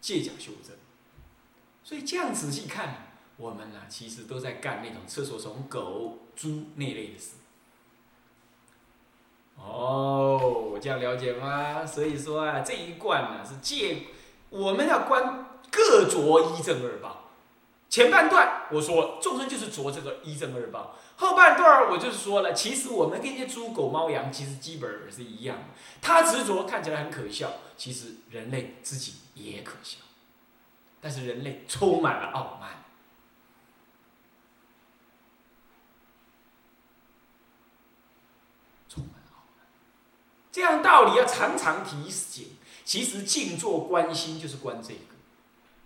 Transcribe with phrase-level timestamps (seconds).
[0.00, 0.76] 借假修真。
[1.82, 7.32] 所以这样仔细看，我们呢其实都在干那种厕所虫、狗、猪那类的事。
[9.56, 11.84] 哦，我这样了解吗？
[11.84, 14.04] 所以说啊，这一贯呢是借
[14.50, 17.17] 我们要观各着一正二报。
[17.88, 25.64] 前半段我说众生就是着这个一正二报，后半段我就是说了，其实我们跟这些猪狗猫羊其实基本是一样的。
[26.02, 29.98] 他执着看起来很可笑，其实人类自己也可笑。
[31.00, 32.84] 但是人类充满了傲慢。
[38.88, 39.66] 充满傲慢
[40.52, 42.58] 这样道理要常常提醒。
[42.84, 45.14] 其实静坐观心就是观这个，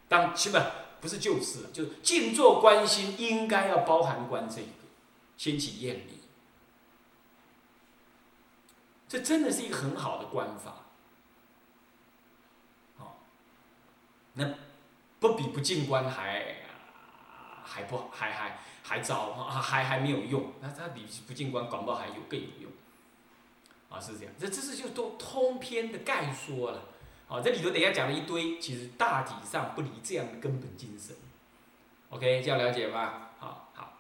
[0.08, 0.60] 当起码
[1.02, 4.68] 不是就是，就是静坐观心应该要包含观这个，
[5.36, 6.20] 先起厌离。
[9.08, 10.76] 这真的是一个很好的观法。
[12.96, 13.18] 好，
[14.34, 14.54] 那
[15.18, 16.62] 不比不静观还
[17.64, 20.52] 还不还还还糟啊，还还没有用。
[20.60, 22.70] 那它比不静观广报还有更有用。
[23.90, 26.82] 啊，是这样，这这是就都通篇的概说了。
[27.32, 31.16] 好，这里头等下讲了一堆，其实大体上不离这样的根本精神。
[32.10, 33.30] OK，这样了解吗？
[33.38, 33.96] 好好。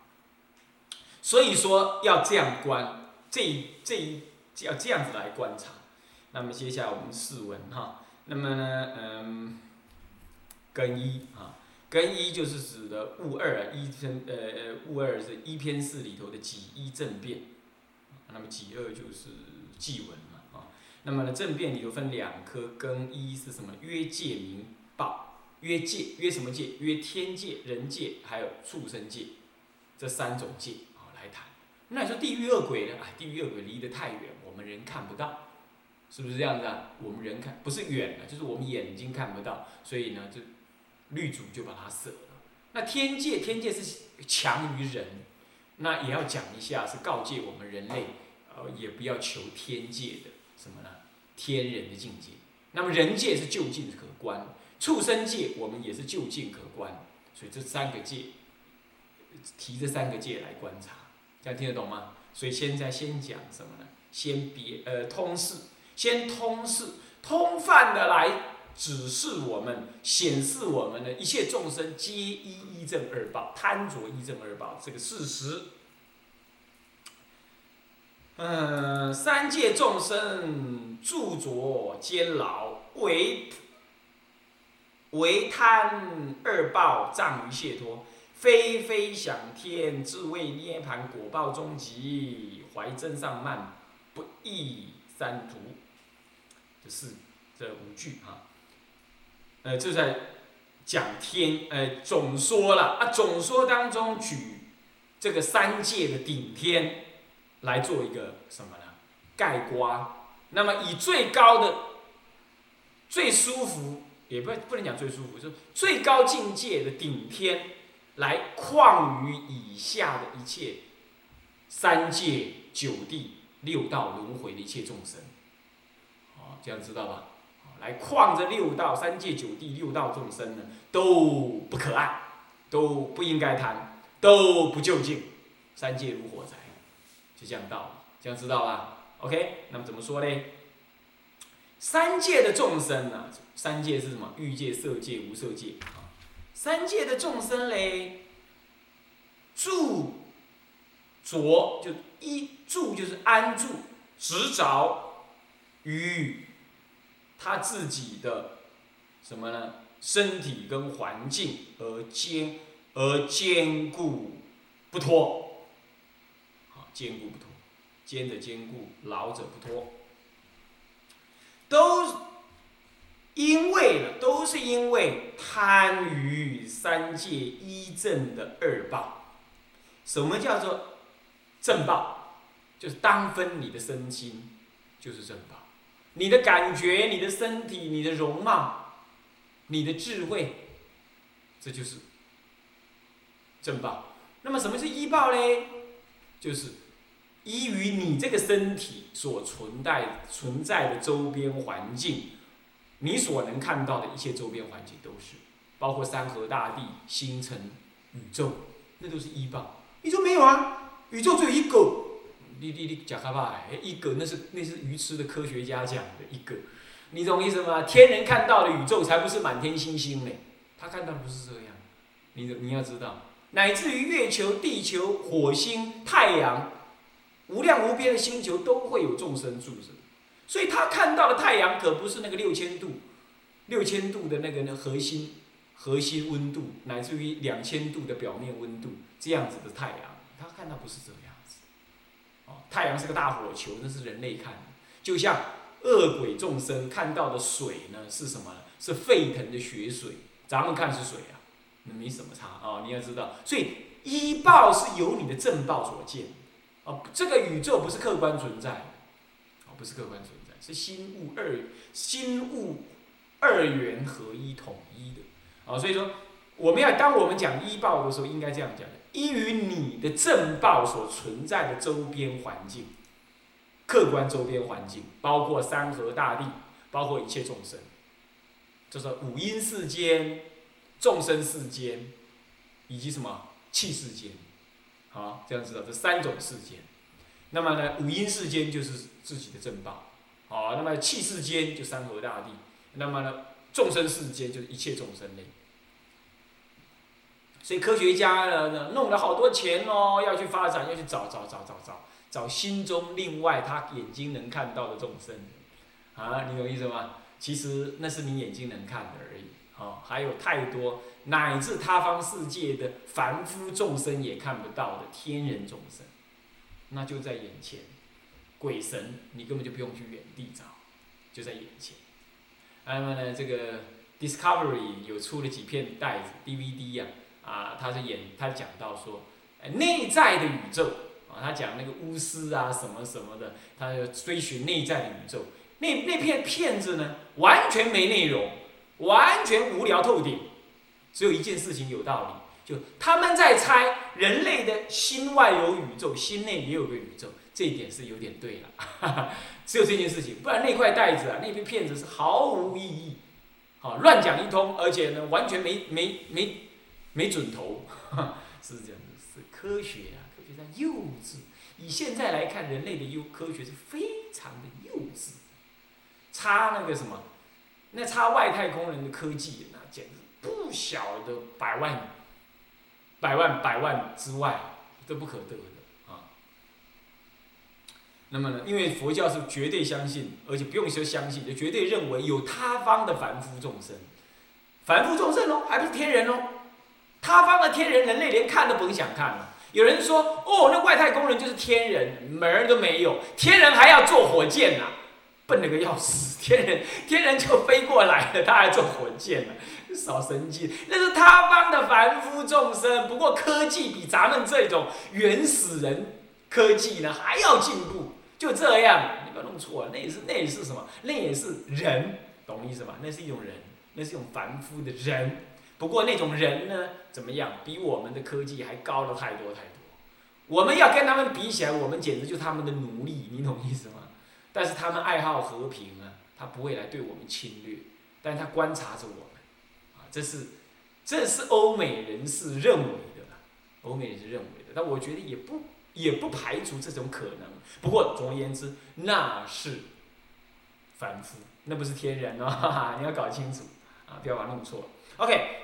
[1.22, 3.40] 所以说要这样观，这
[3.82, 4.20] 这一
[4.60, 5.70] 要这样子来观察。
[6.32, 9.58] 那么接下来我们试问哈，那么呢，嗯，
[10.74, 11.56] 更一啊，
[11.88, 17.40] 更一就是指的物二一篇，呃呃，物二是一篇四里头的己一正变，
[18.30, 19.30] 那么己二就是。
[19.78, 20.10] 记文，
[21.04, 23.74] 那么呢，正变里头分两科，根一是什么？
[23.80, 26.70] 约界名报，约界约什么界？
[26.78, 29.26] 约天界、人界，还有畜生界，
[29.98, 31.46] 这三种界啊来谈。
[31.88, 32.94] 那你说地狱恶鬼呢？
[33.00, 35.48] 啊，地狱恶鬼离得太远，我们人看不到，
[36.08, 36.92] 是不是这样子啊？
[37.02, 40.40] 我们人看不是远了，就是我们眼睛看不到，所以呢，就
[41.10, 42.16] 律主就把它舍了。
[42.74, 45.04] 那天界，天界是强于人，
[45.78, 48.04] 那也要讲一下，是告诫我们人类。
[48.54, 50.28] 呃，也不要求天界的
[50.62, 50.88] 什么呢？
[51.36, 52.32] 天人的境界。
[52.72, 54.46] 那么人界是就近可观，
[54.78, 57.04] 畜生界我们也是就近可观。
[57.34, 58.26] 所以这三个界，
[59.58, 60.90] 提这三个界来观察，
[61.42, 62.12] 这样听得懂吗？
[62.32, 63.88] 所以现在先讲什么呢？
[64.12, 65.56] 先别呃通释，
[65.96, 66.84] 先通释，
[67.22, 68.42] 通泛的来
[68.76, 75.62] 指示我们，显示我们的一切众生皆一一正二报，贪着一正二报这个事实。
[78.44, 83.48] 嗯，三界众生著着监牢，为
[85.10, 88.04] 为贪二报障于解脱，
[88.34, 93.76] 非非想天，自谓涅盘果报终极，怀真上慢，
[94.12, 95.58] 不异三途。
[96.82, 97.14] 这是
[97.56, 98.50] 这五句啊，
[99.62, 100.16] 呃，就在
[100.84, 104.36] 讲天，呃，总说了啊，总说当中举
[105.20, 107.04] 这个三界的顶天。
[107.62, 108.84] 来做一个什么呢？
[109.36, 110.18] 盖瓜。
[110.50, 111.74] 那么以最高的、
[113.08, 117.70] 最舒服，也不不能讲最舒服，就是最高境界的顶天，
[118.16, 120.74] 来况于以下的一切
[121.68, 125.20] 三界九地六道轮回的一切众生。
[126.36, 127.24] 哦，这样知道吧？
[127.80, 132.20] 来况这六道三界九地六道众生呢，都不可爱，
[132.70, 135.22] 都不应该贪，都不就近。
[135.74, 136.61] 三界如火柴。
[137.42, 140.42] 就这样道理，这样知道吧？OK，那么怎么说呢？
[141.80, 143.28] 三界的众生呢？
[143.56, 144.32] 三界是什么？
[144.36, 146.14] 欲界、色界、无色界啊。
[146.54, 148.26] 三界的众生嘞，
[149.56, 150.14] 住
[151.24, 153.66] 着就一住就是安住，
[154.16, 155.24] 执着
[155.82, 156.46] 于
[157.36, 158.58] 他自己的
[159.20, 159.74] 什么呢？
[160.00, 162.60] 身体跟环境而坚
[162.94, 164.36] 而坚固
[164.92, 165.51] 不脱。
[166.92, 167.46] 坚固不脱，
[168.04, 169.92] 坚者坚固，牢者不脱，
[171.68, 172.30] 都
[173.34, 179.34] 因为了，都是因为贪于三界一正的二报。
[180.04, 180.98] 什么叫做
[181.60, 182.36] 正报？
[182.78, 184.50] 就是当分你的身心，
[185.00, 185.66] 就是正报。
[186.14, 188.96] 你的感觉，你的身体，你的容貌，
[189.68, 190.68] 你的智慧，
[191.58, 191.96] 这就是
[193.62, 194.12] 正报。
[194.42, 195.68] 那么什么是医报嘞？
[196.38, 196.81] 就是。
[197.44, 202.24] 依于你这个身体所存在存在的周边环境，
[203.00, 205.36] 你所能看到的一切周边环境都是，
[205.78, 207.70] 包括山河大地、星辰、
[208.14, 208.52] 宇宙，
[208.98, 209.82] 那都是依报。
[210.02, 210.78] 你说没有啊？
[211.10, 212.04] 宇宙只有一个，
[212.60, 213.62] 你你你讲开吧？
[213.82, 216.54] 一个那是那是愚痴的科学家讲的一个，
[217.10, 217.82] 你懂意思吗？
[217.82, 220.30] 天人看到的宇宙才不是满天星星呢，
[220.78, 221.64] 他看到的不是这样。
[222.34, 226.70] 你你要知道，乃至于月球、地球、火星、太阳，
[227.48, 229.88] 无量无边的星球都会有众生住着，
[230.46, 232.92] 所以他看到的太阳可不是那个六千度、
[233.66, 235.34] 六千度的那个呢核心
[235.74, 238.90] 核心温度，乃至于两千度的表面温度
[239.20, 241.56] 这样子的太阳，他看到不是这样子。
[242.46, 244.58] 哦，太阳是个大火球，那是人类看的，
[245.02, 245.36] 就像。
[245.84, 248.54] 恶鬼众生看到的水呢是什么？
[248.78, 250.12] 是沸腾的血水，
[250.46, 251.42] 咱们看是水啊，
[251.82, 252.84] 那没什么差啊。
[252.86, 253.66] 你要知道，所以
[254.04, 256.26] 一报是由你的正报所见，
[256.84, 258.70] 哦，这个宇宙不是客观存在，
[259.66, 261.60] 哦，不是客观存在，是心物二
[261.92, 262.84] 心物
[263.40, 265.22] 二元合一统一的，
[265.66, 266.10] 啊，所以说
[266.56, 272.86] 我们要当我们讲一报的时候，应该这样讲的：依于你的正报所存在的周边环境。
[273.84, 276.50] 客观周边环境，包括山河大地，
[276.90, 277.78] 包括一切众生，
[278.88, 280.40] 就是五阴世间、
[280.98, 282.06] 众生世间，
[282.88, 284.30] 以及什么气世间，
[285.12, 286.80] 好，这样知道这三种世间。
[287.50, 290.06] 那么呢，五阴世间就是自己的正报，
[290.48, 292.50] 好，那么气世间就山河大地，
[292.94, 295.44] 那么呢，众生世间就是一切众生类。
[297.62, 302.00] 所以科学家呢，弄了好多钱哦，要去发展，要去找找找找找。
[302.30, 305.36] 找心中另外他眼睛能看到的众生，
[306.14, 307.16] 啊，你懂意思吗？
[307.38, 309.44] 其实那是你眼睛能看的而已，
[309.76, 316.04] 哦，还有太多乃至他方世界的凡夫众生也看不到的天人众生，
[316.90, 317.80] 那就在眼前，
[318.58, 320.64] 鬼神你根本就不用去远地找，
[321.32, 321.96] 就在眼前。
[322.84, 323.80] 那么呢，这个
[324.20, 327.06] Discovery 有出了几片袋子 DVD 呀，
[327.44, 329.22] 啊，他是演他讲到说，
[329.74, 330.90] 内在的宇宙。
[331.32, 335.46] 啊，他讲那个巫师啊，什么什么的，他要追寻内在的宇宙。
[335.78, 338.50] 那那片片子呢，完全没内容，
[338.98, 340.38] 完全无聊透顶。
[341.12, 347.28] 只有一件事情有道理，就他们在猜人类的心外有宇宙，心内也有个宇宙。
[347.54, 349.34] 这一点是有点对了，
[349.66, 353.18] 只有这件事情，不然那块袋子啊，那片片子是毫无意义，
[353.78, 356.62] 好乱讲一通，而且呢，完全没没没
[357.12, 357.84] 没准头，
[358.62, 360.32] 是这样子，是科学啊。
[360.34, 360.90] 科学在幼
[361.22, 361.40] 稚，
[361.76, 365.32] 以现在来看，人类的优科学是非常的幼稚。
[366.32, 367.22] 差那个什么，
[367.90, 372.10] 那差外太空人的科技，那简直不晓得百万、
[373.20, 374.60] 百万、百万之外
[375.06, 376.28] 都不可得的啊。
[378.28, 383.96] 那么呢，因为佛教是绝对相信，而且不用说相信，就绝对认为有他方的凡夫众生，
[384.84, 386.34] 凡夫众生哦，还不是天人哦，
[387.22, 389.48] 他方的天人，人类连看都甭想看了。
[389.72, 393.20] 有人说：“哦，那外太空人就是天人，门儿都没有。
[393.38, 394.84] 天人还要坐火箭呐，
[395.46, 396.38] 笨了个要死。
[396.42, 399.54] 天人，天人就飞过来了，他还坐火箭呢，
[399.94, 400.70] 少神经。
[400.88, 408.12] 那是他方的凡夫众生，不过科技比咱们这种原始人科技呢还要进步。
[408.38, 410.86] 就这样，你不要弄错了，那也是那也是什么？
[411.02, 412.94] 那也是人，懂我意思吗？
[413.00, 413.54] 那是一种人，
[413.94, 415.38] 那是一种凡夫的人。”
[415.78, 417.52] 不过那种人呢，怎么样？
[417.64, 419.78] 比我们的科技还高了太多太多。
[420.46, 423.94] 我们要跟他们比起来，我们简直就是他们的奴隶，你懂我意思吗？
[424.52, 427.78] 但是他们爱好和平啊，他不会来对我们侵略，
[428.22, 429.41] 但是他观察着我们，
[430.12, 430.46] 这是
[431.04, 433.24] 这是欧美人士认为的，
[433.82, 434.72] 欧美人士认为的。
[434.74, 435.62] 但我觉得也不
[435.94, 437.48] 也不排除这种可能。
[437.80, 439.80] 不过总而言之，那是
[440.98, 443.64] 凡夫，那不是天人哦， 你要搞清楚
[444.06, 444.88] 啊，不要把它弄错。
[445.16, 445.58] OK。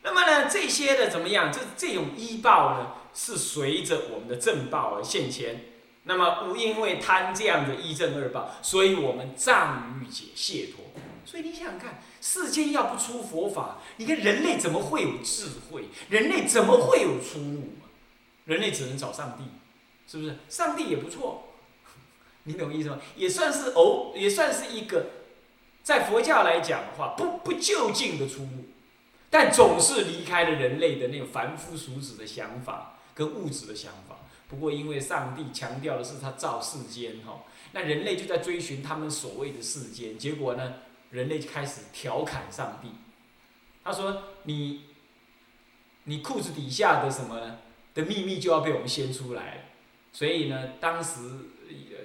[0.00, 1.52] 那么呢，这些的怎么样？
[1.52, 5.64] 这这种医报呢，是随着我们的正报而现前。
[6.04, 10.84] 那么无因为贪这样的一正二报，所以我们障欲解解脱。
[11.28, 15.84] 所以你想想看，世间要不出佛法，你看人类怎么会有智慧？
[16.08, 17.74] 人类怎么会有出路？
[18.46, 19.44] 人类只能找上帝，
[20.10, 20.38] 是不是？
[20.48, 21.48] 上帝也不错，
[22.44, 22.98] 你懂意思吗？
[23.14, 25.04] 也算是偶，也算是一个，
[25.82, 28.64] 在佛教来讲的话，不不就近的出路。
[29.28, 34.16] 但总是离开了人类的那种凡夫俗子的想法跟物质的想法。
[34.48, 40.18] 不过，因为上帝强调的是他造世间哈，那人类就在追寻他们所谓的世间。
[40.18, 40.76] 结果呢，
[41.10, 42.90] 人类就开始调侃上帝。
[43.82, 44.84] 他说：“你，
[46.04, 47.58] 你裤子底下的什么
[47.94, 49.70] 的秘密就要被我们掀出来。”
[50.12, 51.20] 所以呢，当时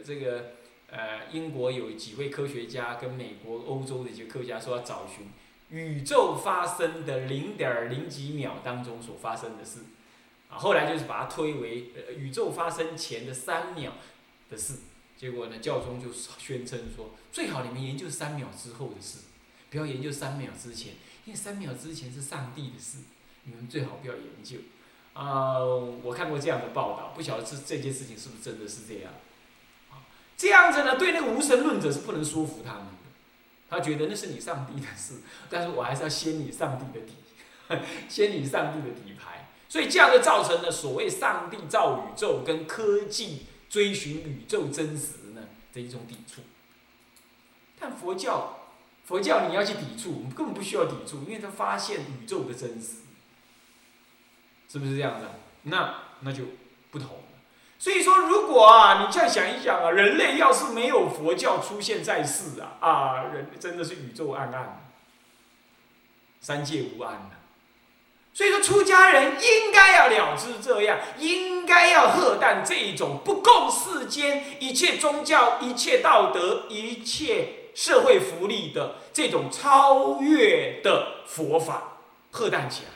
[0.03, 0.51] 这个
[0.87, 5.27] 呃，英国有几位科学家跟美国、欧洲的一些科学家说要找寻。
[5.69, 9.79] 宇宙发生的零点零几秒当中所发生的事，
[10.47, 13.93] 啊，后来就是把它推为呃宇宙发生前的三秒
[14.51, 14.81] 的事，
[15.23, 19.19] 结果呢，教宗就宣称说，最好你们研究三秒之后的事，
[19.69, 22.97] 不要研究三秒之前，因为三秒之前是上帝的事，
[23.45, 24.57] 你们最好不要研究。
[25.13, 29.13] 啊，我看过这样的报道，不晓得这这件事情是不是真的是这样。
[29.91, 30.03] 啊，
[30.35, 33.09] 这样子呢，对那个无神论者是不能说服他们的，
[33.69, 37.13] 他觉得那是你上帝的事，但是我还是要掀你上帝的底，
[38.09, 45.41] 掀你上帝的底牌，所以这样就造成了所谓上帝造宇宙跟科技追寻宇宙真实呢
[45.73, 46.43] 的一种抵触。
[47.79, 48.69] 但佛教，
[49.03, 52.97] 佛教你要去抵触，我们根本不需要抵触，因为他发现宇宙的真实。
[54.69, 55.25] 是不是这样子？
[55.63, 56.43] 那那就
[56.91, 57.23] 不同。
[57.79, 64.87] 所以说，如果啊，你这样想一想啊，人类要是没有佛教出现在世啊，啊，人真的是宇宙暗暗，
[66.41, 67.42] 三界无安的。
[68.33, 81.99] 所以说，出家人应该要了知这样，应该要喝淡这一种不共世间一切宗教、一切道德、一切社会福利的这种超越的佛法，
[82.31, 82.89] 喝淡起来。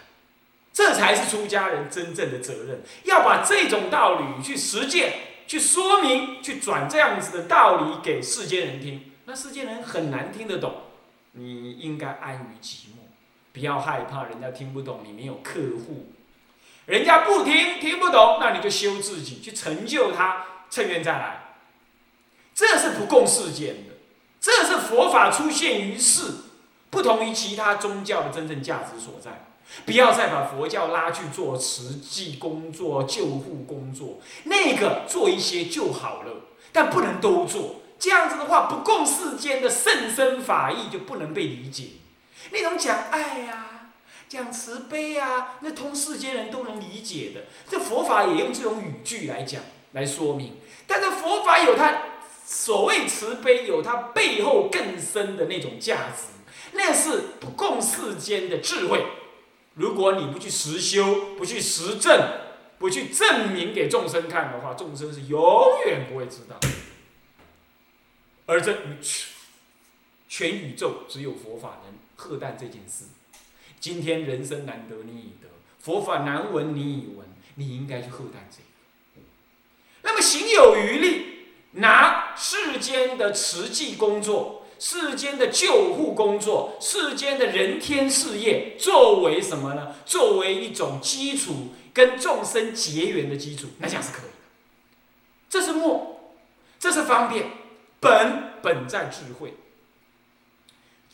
[0.74, 5.14] 这才是出家人真正的责任，要把这种道理去实践、
[5.48, 9.12] 去说明、去转这样子的道理给世间人听。
[9.26, 10.74] 那世间人很难听得懂，
[11.34, 12.97] 你应该安于寂寞，
[13.58, 16.14] 不要害怕人家听不懂，你没有客户，
[16.86, 21.56] 人家不听听不懂，那你就修自己，去成就他，趁愿再来。
[22.54, 23.94] 这是不共世间的，
[24.40, 26.32] 这是佛法出现于世，
[26.92, 29.46] 不同于其他宗教的真正价值所在。
[29.86, 37.82] 不要再把佛教拉去做慈济工作、救护工作，那个做一些就好了，但不能都做。
[38.00, 41.86] 这样子的话，不共世间的甚深法义就不能被理解。
[42.52, 43.92] 那种讲爱呀、
[44.28, 47.46] 讲慈悲呀，那通世间人都能理解的。
[47.70, 49.62] 这佛法也用这种语句来讲
[49.94, 52.04] 来说明，但是佛法有它
[52.46, 56.24] 所谓慈悲，有它背后更深的那种价值，
[56.74, 59.06] 那是不共世间的智慧。
[59.76, 62.20] 如果你不去实修，不去实证，
[62.80, 65.40] 不去证明给众生看的话，众生是永
[65.86, 66.60] 远不会知道。
[68.46, 68.98] 而这宇
[70.30, 73.06] 全宇宙只有佛法能喝淡这件事。
[73.80, 75.48] 今天人生难得你已得，
[75.80, 79.26] 佛法难闻你已闻，你应该去喝淡这个。
[80.02, 81.26] 那么行有余力，
[81.72, 84.66] 拿世间的慈济工作。
[84.80, 89.96] 世间的救护工作，世间的人天事业，作为什么呢？
[90.06, 94.36] 作为一种基础，跟众生结缘的基础，那讲是可以的。
[95.50, 96.36] 这是末，
[96.78, 97.50] 这是方便，
[98.00, 99.56] 本本在智慧。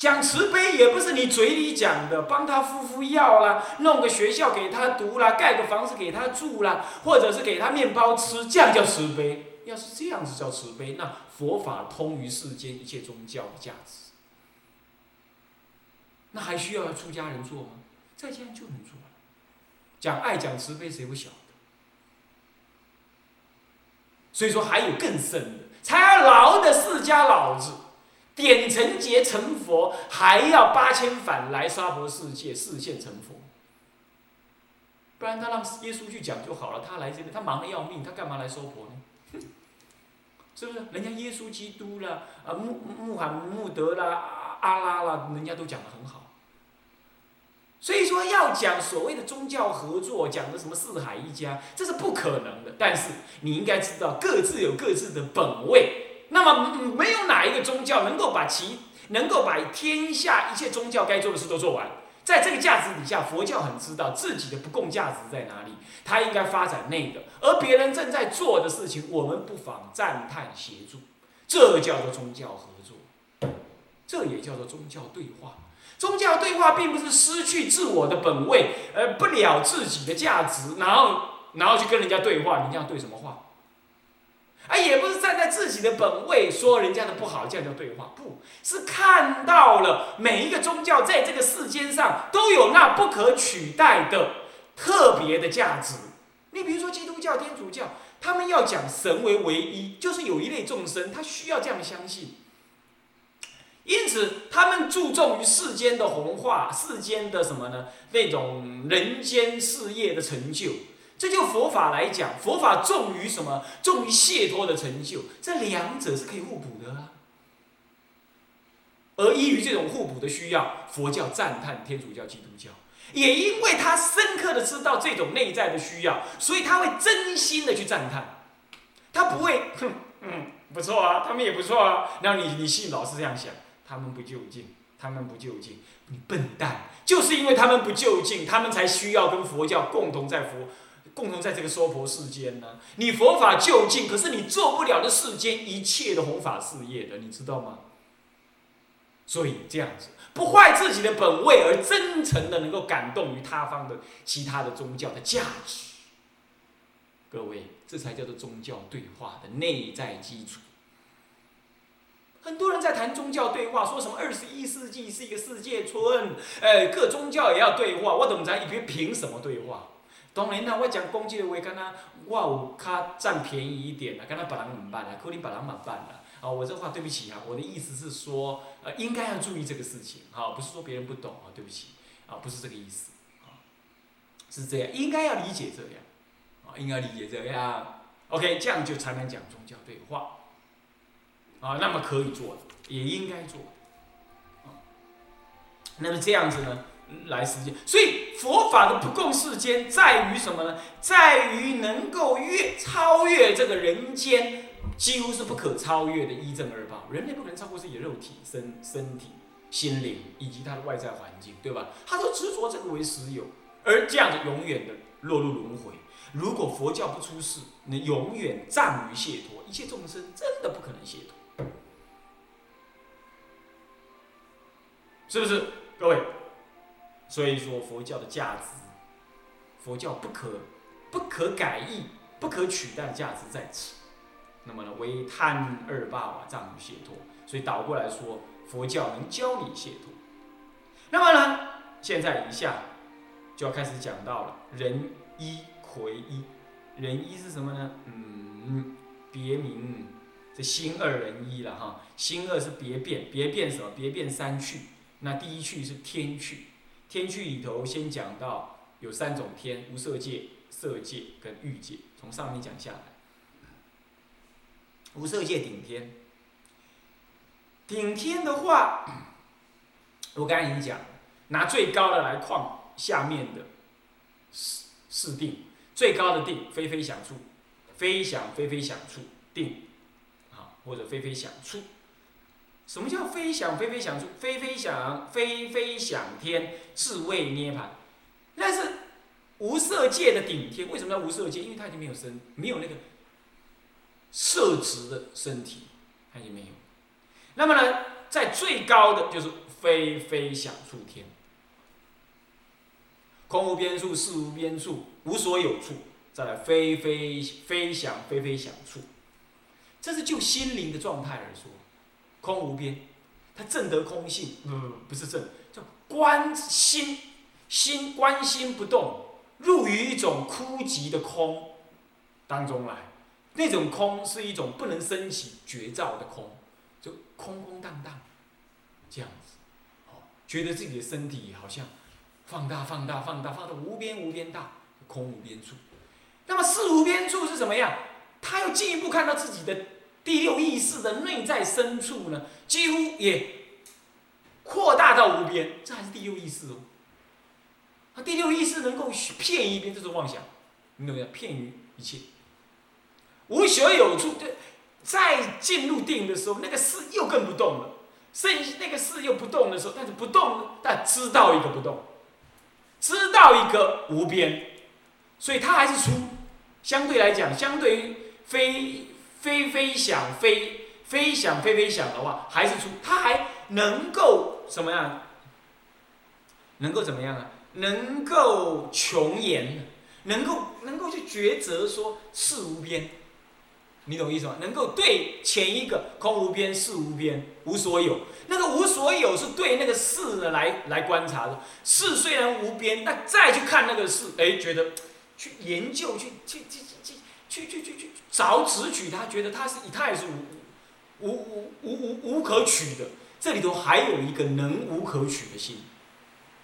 [0.04, 9.62] 讲慈悲也不是你嘴里讲的，帮他敷敷药啦，弄个学校给他读啦，盖个房子给他住啦，或者是给他面包吃，这样叫慈悲。
[9.64, 14.12] 要是这样子叫慈悲，那佛法通于世间一切宗教的价值，
[16.32, 17.70] 那还需要出家人做吗？
[18.18, 18.92] 在家就能做。
[20.02, 21.36] 讲爱讲慈悲，谁不晓得？
[24.34, 27.72] 所以说还有更深的，才要劳的释迦老子
[28.36, 33.36] 点成劫成佛，还要八千反来娑婆世界视现成佛，
[35.20, 36.84] 不然他让耶稣去讲就好了。
[36.88, 38.92] 他来这边，他忙得要命，他干嘛来娑婆呢？
[40.56, 40.86] 是不是？
[40.92, 46.32] 人家耶稣基督啦，啊穆穆罕默德啦，阿拉啦，人家都讲得很好。
[47.80, 52.76] 所以说要讲所谓的宗教合作，讲的什么四海一家，这是不可能的。
[52.80, 53.12] 但是
[53.42, 56.13] 你应该知道，各自有各自的本位。
[56.34, 61.88] 那么没有哪一个宗教能够把其能够把天下一切宗教该做的事都做完。
[62.24, 65.74] 在这个价值底下，佛教很知道自己的不共价值在哪里，
[66.06, 71.00] 他应该发展内的，而别人正在做的事情，我们不妨赞叹协助，
[71.48, 73.50] 这叫做宗教合作，
[74.08, 75.52] 这也叫做宗教对话。
[76.00, 81.22] 宗教对话并不是失去自我的本位，而不了自己的价值，然后
[81.54, 83.40] 然后去跟人家对话，你这样对什么话？
[84.68, 88.14] 啊，也不是站在自己的本位说人家的不好，这样叫对话。
[88.16, 94.30] 不是看到了每一个宗教在这个世间上都有那不可取代的
[94.76, 95.96] 特别的价值。
[96.52, 102.36] 你比如说基督教、天主教，他们要讲神为唯一，就是有一类众生他需要这样相信。
[103.84, 107.88] 因此，他们注重于世间的红化，世间的什么呢？
[108.12, 110.72] 那种人间事业的成就。
[111.24, 113.64] 这就佛法来讲，佛法重于什么？
[113.82, 115.22] 重于解脱的成就。
[115.42, 117.12] 这两者是可以互补的啊。
[119.16, 122.72] 而依于这种互补的需要，佛教赞叹天主教、基督教，
[123.14, 128.44] 也因为他深刻的知道这种内在的需要，所以他会真心的去赞叹。
[129.14, 132.10] 他不会，哼，嗯，不错啊，他们也不错啊。
[132.22, 133.54] 然后你你信老是这样想，
[133.88, 140.68] 他们不就近，他们不就近，你笨蛋，就是因为他们不就近，他们才需要跟佛教共同在佛，
[141.14, 142.80] 共同在这个娑婆世间呢。
[142.96, 147.80] 你佛法就近，可是你做不了的世间一切的弘法事业的，你知道吗？
[149.26, 155.94] 所以这样子，不坏自己的本位，而真诚的能够感动于他方的其他的宗教的价值。
[157.32, 160.60] 各位，这才叫做宗教对话的内在基础。
[162.42, 168.14] 很多人在谈宗教对话，说什么二十一世纪是一个世界村，哎，各宗教也要对话。
[168.16, 169.88] 我怎知伊凭凭什么对话？
[170.34, 171.84] 当然啦，我讲攻击的话，敢若
[172.26, 176.22] 我有较占便宜一点啦，敢若别人唔捌啦，可能别人嘛捌啦。
[176.42, 181.92] 啊，我这话对不起啊，我的意思是说，呃，应该要注意这个事情，哈，不是说别人不懂啊，对不起，
[182.28, 183.12] 啊，不是这个意思，
[183.44, 183.64] 啊，
[184.50, 186.04] 是这样，应该要理解这样，
[186.68, 190.40] 啊，应该理解这样，OK，这样就才能讲宗教对话，
[191.62, 192.58] 啊，那么可以做，
[192.90, 193.62] 也应该做，
[194.66, 194.84] 啊，
[196.00, 196.84] 那么这样子呢，
[197.28, 200.78] 来实践，所以佛法的不共世间在于什么呢？
[201.02, 204.70] 在于能够越超越这个人间。
[204.96, 209.30] 几乎是不可超越的一正二报，人类不能超过自己的肉体、身身体、
[209.72, 211.88] 心灵以及他的外在环境，对吧？
[212.06, 213.44] 他都执着这个为实有，
[213.84, 215.94] 而这样子永远的落入轮回。
[216.32, 221.18] 如果佛教不出世，你永远暂于解脱，一切众生真的不可能解
[221.58, 221.66] 脱，
[225.28, 225.64] 是不是？
[226.00, 226.22] 各位，
[227.34, 228.66] 所以说佛教的价值，
[229.80, 230.60] 佛教不可
[231.10, 232.04] 不可改易、
[232.40, 233.96] 不可取代价值在此。
[234.66, 237.16] 那么呢，为贪二霸啊，藏于解脱。
[237.48, 240.14] 所以倒过来说，佛教能教你解脱。
[241.10, 241.70] 那么呢，
[242.04, 242.84] 现在一下
[243.58, 245.10] 就要开始讲到了人
[245.40, 246.44] 一魁一。
[246.98, 247.94] 人一是什么呢？
[248.06, 248.96] 嗯，
[249.32, 250.08] 别名
[250.56, 252.02] 这心二人一了哈。
[252.16, 253.90] 心二是别变，别变什么？
[253.96, 254.82] 别变三趣。
[255.22, 256.66] 那第一趣是天趣。
[257.14, 261.98] 天趣里头先讲到有三种天：无色界、色界跟欲界。
[262.20, 263.00] 从上面讲下来。
[265.14, 266.12] 无色界顶天，
[267.86, 269.06] 顶天的话，
[270.34, 271.02] 我刚才已经讲，
[271.50, 273.62] 拿最高的来框下面的
[274.52, 277.36] 四四定，最高的定非非想处，
[277.96, 279.22] 非想非非想处
[279.54, 279.84] 定，
[280.52, 281.80] 啊，或者非非想处。
[282.88, 284.28] 什么叫非想非非想处？
[284.40, 287.82] 非非想非非想天，自谓涅槃。
[288.56, 288.92] 那是
[289.60, 290.90] 无色界的顶天。
[290.90, 291.62] 为什么叫无色界？
[291.62, 292.96] 因为它已经没有生，没有那个。
[294.36, 295.84] 色执的身体，
[296.34, 296.68] 它也没有。
[297.54, 298.00] 那么呢，
[298.32, 299.48] 在最高的就是
[299.80, 301.24] 非非想处天，
[303.48, 305.94] 空无边处，事无边处，无所有处，
[306.34, 309.02] 再来非非非想非非想处，
[310.02, 311.70] 这是就心灵的状态而说，
[312.44, 313.00] 空无边，
[313.56, 317.18] 他正得空性，不不不，不是正，叫观心，
[317.70, 319.28] 心观心不动，
[319.60, 321.70] 入于一种枯寂的空。
[322.46, 322.98] 当中来。
[323.56, 326.58] 那种空是一种不能升起绝照的空，
[327.00, 328.20] 就空空荡荡，
[329.12, 329.58] 这样子，
[330.10, 331.86] 哦，觉得自己的身体好像
[332.48, 334.72] 放大、放大、放大，放到无边无边大，
[335.08, 335.76] 空无边处。
[336.48, 337.96] 那么四无边处是怎么样？
[338.42, 339.86] 他又进一步看到自己的
[340.24, 343.48] 第六意识的内在深处呢，几乎也
[344.64, 346.76] 扩大到无边，这还是第六意识哦。
[348.16, 350.44] 他第六意识能够骗一边，这是妄想，
[350.98, 351.28] 你懂没有？
[351.28, 352.18] 骗于一切。
[353.48, 354.48] 无所有处，就
[355.04, 357.90] 再进入定的时候，那个事又更不动了。
[358.34, 362.04] 剩那个事又不动的时候，但是不动，但知道一个不动，
[363.00, 364.72] 知道一个无边，
[365.38, 366.12] 所以它还是出。
[366.82, 369.08] 相对来讲，相对于非
[369.44, 372.88] 非非想非非想非非想的话，还是出。
[373.04, 375.22] 他还能够什么样？
[376.78, 377.52] 能够怎么样啊？
[377.74, 379.86] 能够穷言，
[380.24, 383.10] 能够能够去抉择说事无边。
[384.06, 384.56] 你懂意思吗？
[384.62, 391.60] 能够对前一个空无边、事无边、无所有，那个无所有是对那个事呢来来观察的。
[391.84, 394.92] 事虽然无边，但再去看那个事，哎，觉得
[395.38, 397.14] 去研究、去去去去
[397.50, 400.24] 去去去去找直取，他觉得他是他也是
[401.22, 403.06] 无无无无无无可取的。
[403.40, 405.84] 这里头还有一个能无可取的心，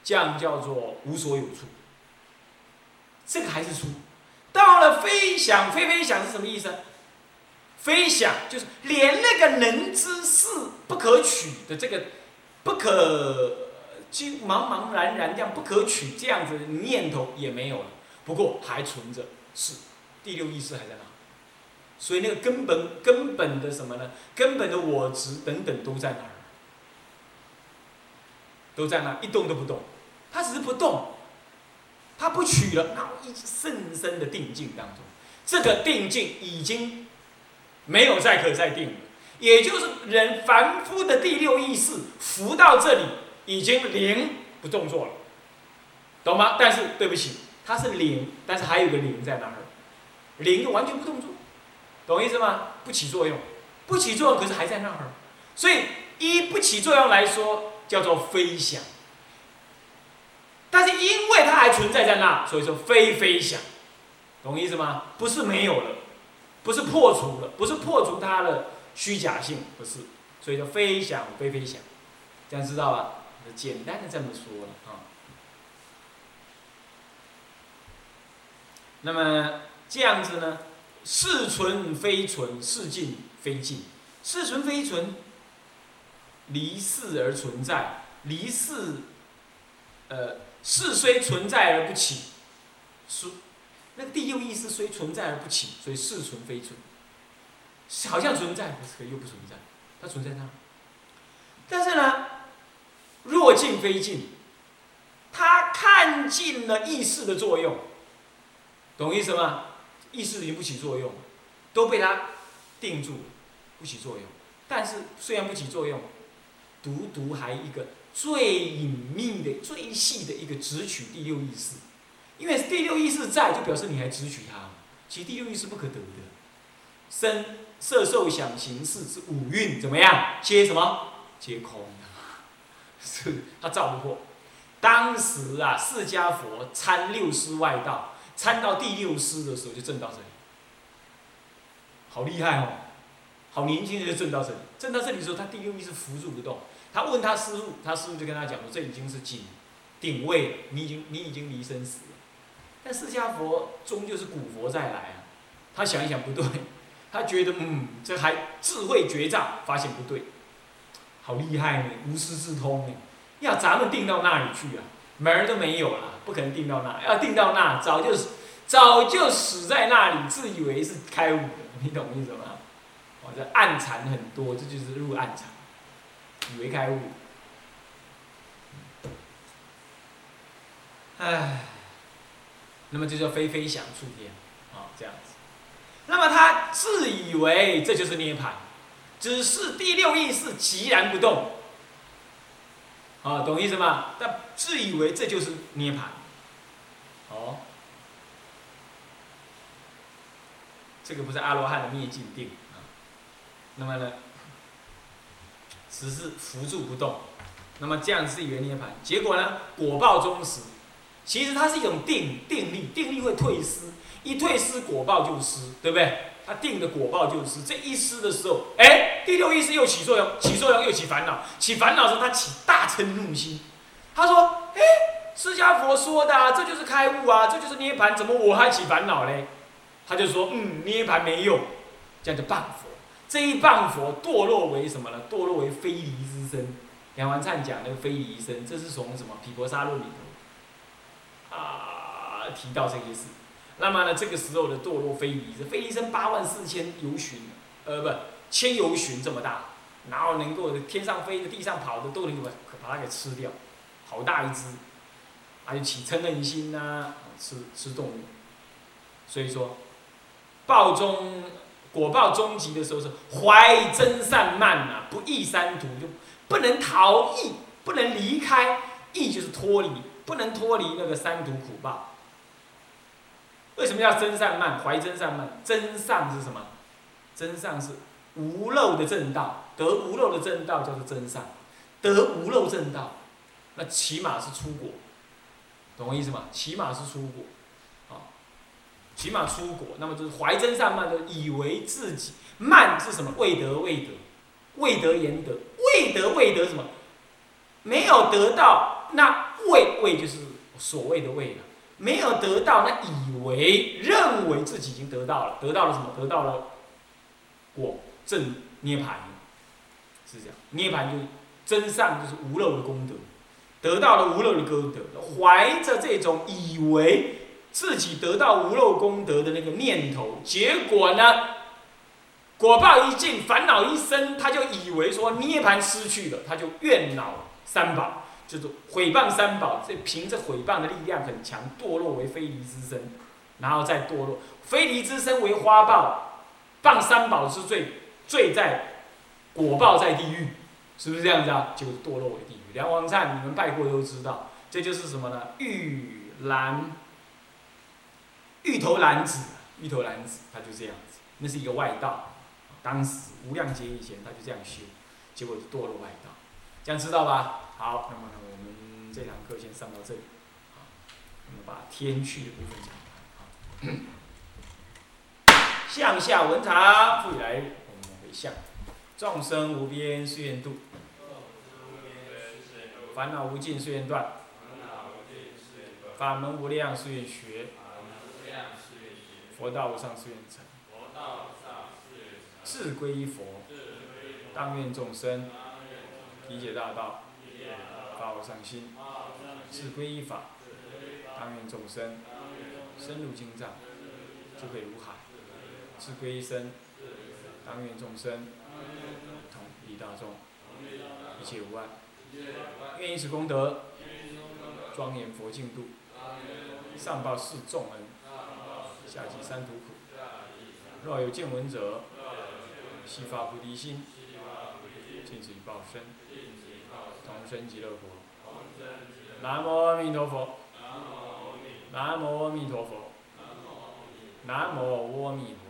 [0.03, 1.67] 这样叫做无所有处。
[3.27, 3.89] 这个还是出。
[4.51, 6.73] 到了非想非非想是什么意思？
[7.77, 10.47] 非想就是连那个能知是
[10.88, 12.05] 不可取的这个
[12.63, 13.69] 不可
[14.10, 17.86] 就茫茫然然这样不可取这样子的念头也没有了，
[18.25, 19.75] 不过还存着是
[20.23, 21.09] 第六意识还在哪？
[22.00, 24.10] 所以那个根本根本的什么呢？
[24.34, 26.32] 根本的我执等等都在哪儿？
[28.76, 29.82] 都在那，一动都不动。
[30.32, 31.16] 他只是不动，
[32.18, 35.00] 他不取了，然后一直深深的定境当中，
[35.46, 37.06] 这个定境已经
[37.86, 38.94] 没有再可再定了。
[39.40, 43.06] 也就是人凡夫的第六意识浮到这里，
[43.46, 45.12] 已经零不动作了，
[46.24, 46.56] 懂吗？
[46.60, 49.54] 但是对不起，它是零，但是还有个零在那儿，
[50.38, 51.32] 零完全不动作，
[52.10, 52.69] 懂意思吗？
[52.84, 53.38] 不起作用，
[53.86, 55.12] 不起作用，可是还在那儿，
[55.56, 55.84] 所以
[56.17, 58.82] 一不起作用来说叫做非想，
[60.72, 63.62] 但是因为它还存在在那，所以说非非想，
[64.41, 65.04] 懂意思吗？
[65.19, 65.95] 不是没有了，
[66.63, 68.72] 不是破除了，不是破除它的。
[68.95, 70.00] 虚假性不是，
[70.41, 71.80] 所以叫非想非非想，
[72.50, 73.12] 这样知道吧？
[73.56, 75.06] 简单的这么说了啊。
[79.02, 80.58] 那么这样子呢？
[81.04, 83.84] 是存非存，是尽非尽，
[84.24, 85.16] 是存非存，
[86.48, 88.96] 离世而存在，离世，
[90.10, 92.32] 呃，世虽存在而不起，
[93.08, 93.28] 是
[93.96, 96.74] 那个第六意识虽存在而不起，所以是存非存。
[98.08, 99.56] 好像存在，可是又不存在，
[100.02, 100.48] 它存在那。
[101.68, 102.28] 但是呢，
[103.24, 104.30] 若尽非尽，
[105.32, 107.78] 他看尽了意识的作用，
[108.98, 109.66] 懂意思吗？
[110.12, 111.12] 意识已经不起作用，
[111.74, 112.22] 都被他
[112.82, 113.19] 定住，
[113.80, 114.26] 不起作用。
[114.67, 116.02] 但是虽然不起作用，
[116.82, 121.76] 独独还一个最隐秘的、最细的一个直取第六意识，
[122.38, 124.69] 因为第六意识在，就表示你还直取它。
[125.08, 126.00] 其实第六意识不可得的，
[127.10, 127.45] 身。
[127.82, 130.36] 色受想行识之五蕴怎么样？
[130.41, 131.13] 皆什么？
[131.39, 131.86] 皆空。
[133.02, 134.17] 是，他照不破。
[134.82, 140.23] 当时啊，释迦佛参六师外道，参到第六师的时候就证到这里。
[142.10, 142.67] 好厉害哦！
[143.52, 144.56] 好年轻人就证到这里。
[144.80, 146.60] 证到这里的时候，他第六意识扶住不动。
[146.93, 149.41] 他问他师傅，他师傅就跟他讲说：“这已经是顶
[149.99, 152.15] 顶位了，你已经你已经离生死了。”
[152.82, 155.28] 但释迦佛终究是古佛再来啊，
[155.75, 156.45] 他想一想不对。
[157.12, 160.23] 他觉得，嗯，这还智慧绝障，发现不对，
[161.23, 162.93] 好厉害呢，无师自通呢。
[163.41, 164.84] 要咱们定到那里去啊，
[165.17, 167.04] 门儿都没有了，不可能定到那。
[167.04, 168.15] 要定到那，早就
[168.68, 171.50] 早就死在那里，自以为是开悟的，
[171.82, 172.60] 你懂意思吗？
[173.24, 175.48] 哦，这暗禅很多，这就是入暗禅，
[176.56, 177.00] 以为开悟。
[181.18, 181.62] 唉，
[182.92, 184.30] 那么就叫飞飞翔出天，
[184.72, 185.34] 啊，这样子。
[186.06, 188.52] 那么他自以为这就是涅槃，
[189.20, 191.54] 只是第六意识寂然不动，
[193.24, 194.12] 啊，懂意思吗？
[194.20, 195.98] 但自以为这就是涅槃，
[197.30, 197.58] 哦，
[201.10, 202.86] 这个不是阿罗汉的灭尽定啊。
[203.78, 204.12] 那么呢，
[205.89, 207.15] 只是扶住不动，
[207.80, 210.62] 那么这样自以为涅槃，结果呢，果报终时，
[211.26, 213.88] 其实它是一种定定力，定力会退失。
[214.22, 216.34] 一退失，果报就失，对不对？
[216.45, 223.62] 他定的果报就失，这一失的时候，哎，第六意识又起作用，起作用又起烦恼，起烦恼时他起大嗔怒心。
[224.13, 224.82] 他说：“哎，
[225.36, 229.48] 释迦佛说的，这就是开悟啊，这就是涅盘，怎么我还起烦恼嘞？”
[230.10, 231.60] 他就说：“嗯，涅盘没用，
[232.24, 232.89] 这样就谤佛。
[233.28, 235.22] 这一谤佛，堕落为什么呢？
[235.30, 236.76] 堕落为非离之身。
[237.15, 240.06] 梁完灿讲那个非离身，这是从什么《毗婆沙论》里
[241.52, 243.28] 头啊提到这些事。”
[243.78, 247.41] 那么呢，这个时候的堕落非离，这非离身八万四千游巡，
[247.86, 248.10] 呃，不，
[248.50, 249.65] 千游巡这么大，
[250.10, 252.50] 然后能够天上飞的、地上跑的，都能够
[252.82, 253.52] 把它给吃掉，
[254.08, 254.63] 好大一只，
[255.65, 258.19] 还有起嗔恨心呐，吃吃动物。
[259.28, 259.78] 所以说，
[260.69, 261.43] 报中
[261.91, 266.08] 果报终极的时候是怀真善慢呐，不异三途，就
[266.47, 267.53] 不能逃逸，
[267.84, 268.79] 不能离开，
[269.13, 269.89] 逸就是脱离，
[270.27, 272.12] 不能脱离那个三途苦报。
[273.77, 274.77] 为什么要真善慢？
[274.77, 276.62] 怀真善慢，真善是什么？
[277.36, 277.93] 真善是
[278.36, 281.45] 无漏的正道，得无漏的正道叫做真善，
[282.01, 283.13] 得无漏正道，
[283.75, 284.91] 那起码是出果，
[285.97, 286.43] 懂我意思吗？
[286.51, 287.43] 起码是出果，
[289.19, 293.34] 起码出果，那么就是怀真善慢的，以为自己慢是什么？
[293.38, 294.08] 未得未得，
[294.77, 296.86] 未得言得，未得未得什么？
[297.84, 300.38] 没有得到，那未未就是
[300.77, 301.63] 所谓的未了。
[301.97, 306.13] 没有得到，那以为认为自己已经得到了，得到了什么？
[306.17, 306.67] 得到了
[307.75, 309.17] 果正涅盘，
[310.32, 310.55] 是这样。
[310.69, 311.25] 涅盘就是
[311.65, 313.15] 真善就是无漏的功德，
[313.82, 317.36] 得到了无漏的功德，怀着这种以为
[317.80, 321.24] 自己得到无漏功德的那个念头，结果呢，
[322.58, 333.13] 果报一尽，烦恼一生，他就以为说涅盘失去了，他就怨恼三宝，就是毁谤三宝，这凭着毁谤的力量很强，堕落为非离之身，
[333.60, 336.42] 然后再堕落非离之身为花报，
[336.84, 337.94] 谤三宝之罪，
[338.28, 339.06] 罪在
[339.54, 340.50] 果报在地狱，
[340.98, 341.74] 是不是这样子啊？
[341.78, 342.74] 就堕落为地狱。
[342.74, 345.44] 梁王灿，你们拜过都知道，这就是什么呢？
[345.60, 346.92] 玉兰，
[348.63, 349.39] 芋头篮子，
[349.82, 352.34] 芋头篮子，他就这样子，那是一个外道。
[352.82, 354.84] 当时无量劫以前，他就这样修，
[355.36, 356.30] 结果就堕落外道，
[356.84, 357.60] 这样知道吧？
[357.78, 360.19] 好，那么，我们这堂课先上到这里，
[360.76, 360.88] 啊，
[361.48, 362.89] 我们把天趣的部分讲。
[365.48, 368.54] 完，向下文长，复以来我们回向，
[369.17, 370.78] 众生无边誓愿度，
[373.13, 374.34] 烦恼无尽誓愿断，
[376.17, 377.67] 法门无量誓愿学，
[379.60, 380.63] 佛道无上誓愿成。
[382.63, 383.43] 志归依佛，
[384.54, 385.50] 当愿众生
[386.48, 387.24] 理解大道，
[388.17, 388.84] 发无上心；
[389.69, 390.43] 志归依法，
[391.38, 392.19] 当愿众生
[392.98, 393.72] 深入经藏，
[394.58, 395.15] 智慧如海；
[396.00, 396.72] 志归一生，
[397.65, 398.48] 当愿众生
[399.52, 400.36] 同理大众，
[401.41, 401.84] 一切无碍。
[402.98, 403.82] 愿以此功德，
[404.95, 405.88] 庄严佛净土，
[406.98, 408.02] 上报四重恩，
[409.10, 409.95] 下济三途苦。
[411.04, 412.02] 若有见闻者，
[413.08, 414.06] 悉发菩提心，
[415.26, 416.04] 尽此一报身，
[417.26, 417.98] 同生极乐国。
[419.41, 420.60] 南无阿弥陀佛。
[421.91, 423.10] 南无阿弥陀佛。
[424.45, 425.68] 南无阿弥陀佛。